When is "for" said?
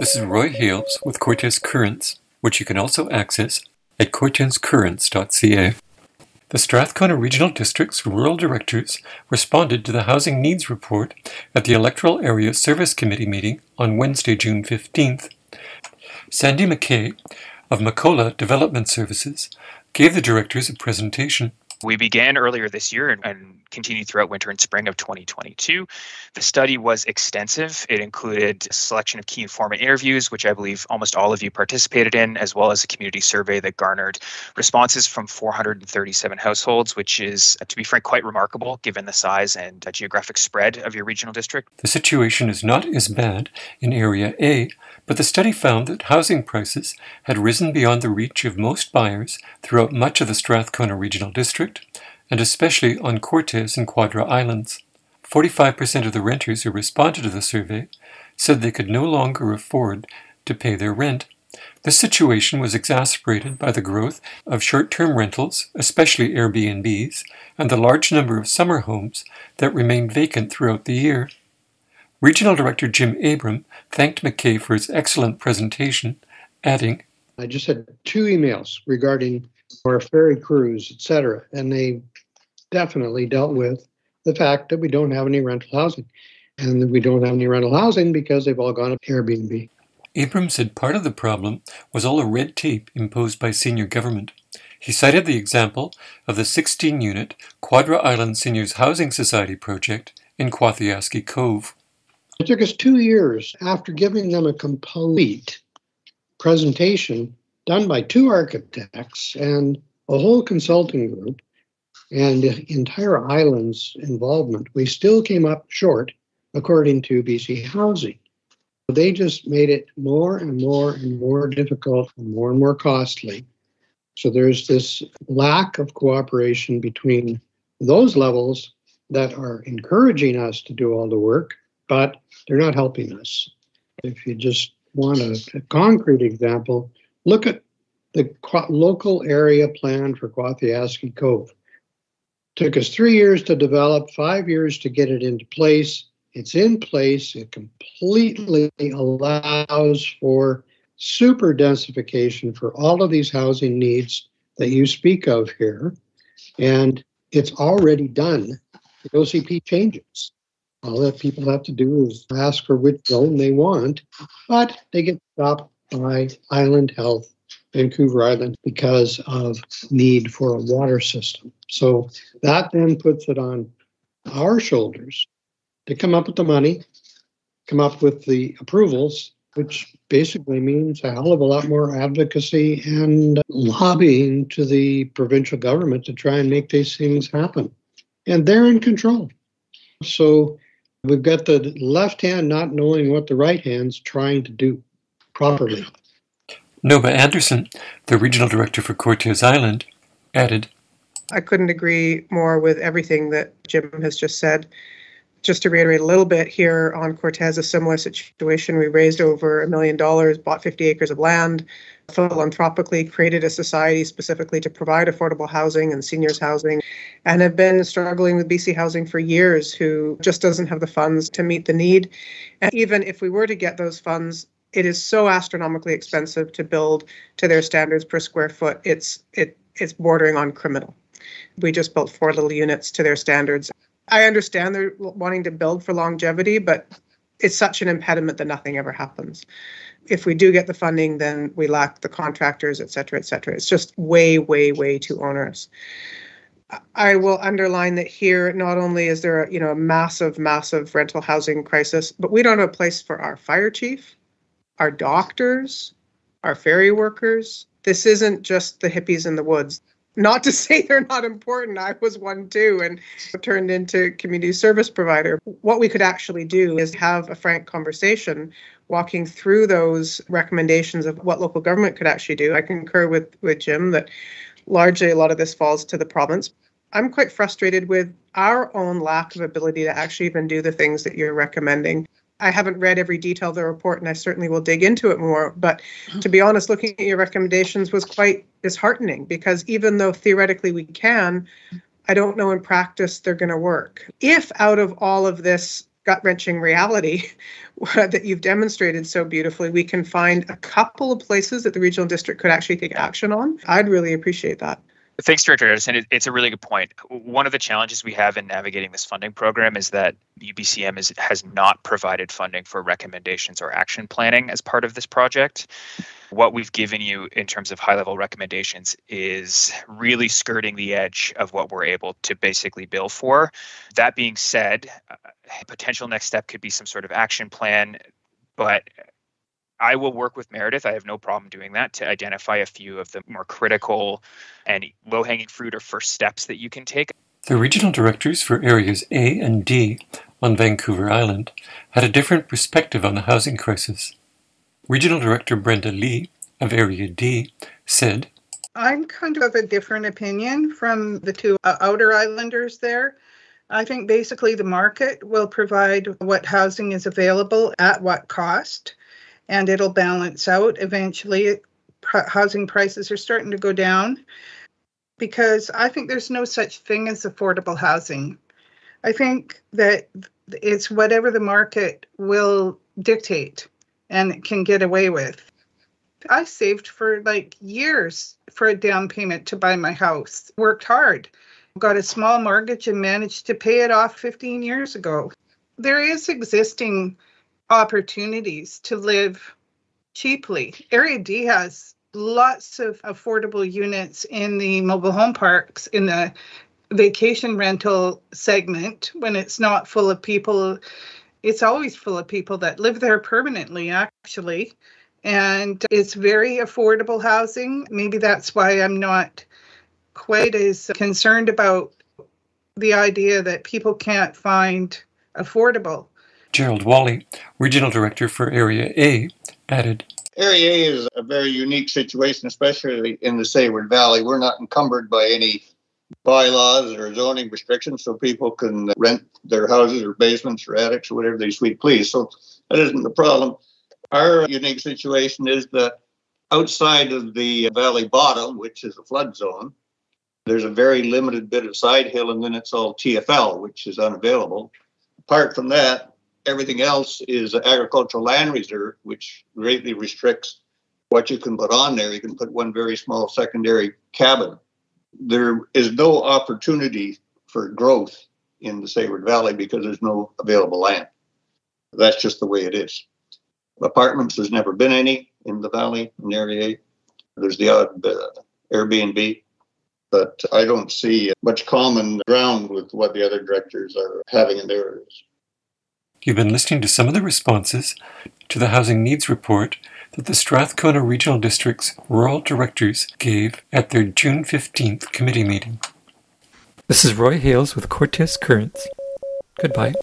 74.60-74.74, 140.14-140.28, 150.20-150.66, 152.54-152.74, 162.66-162.76, 170.32-170.54, 198.80-198.94, 219.06-219.18, 235.84-235.94, 253.02-253.20, 312.64-312.82, 323.08-323.52, 338.42-338.62, 376.88-377.22, 378.50-378.68, 418.28-418.50, 457.46-457.68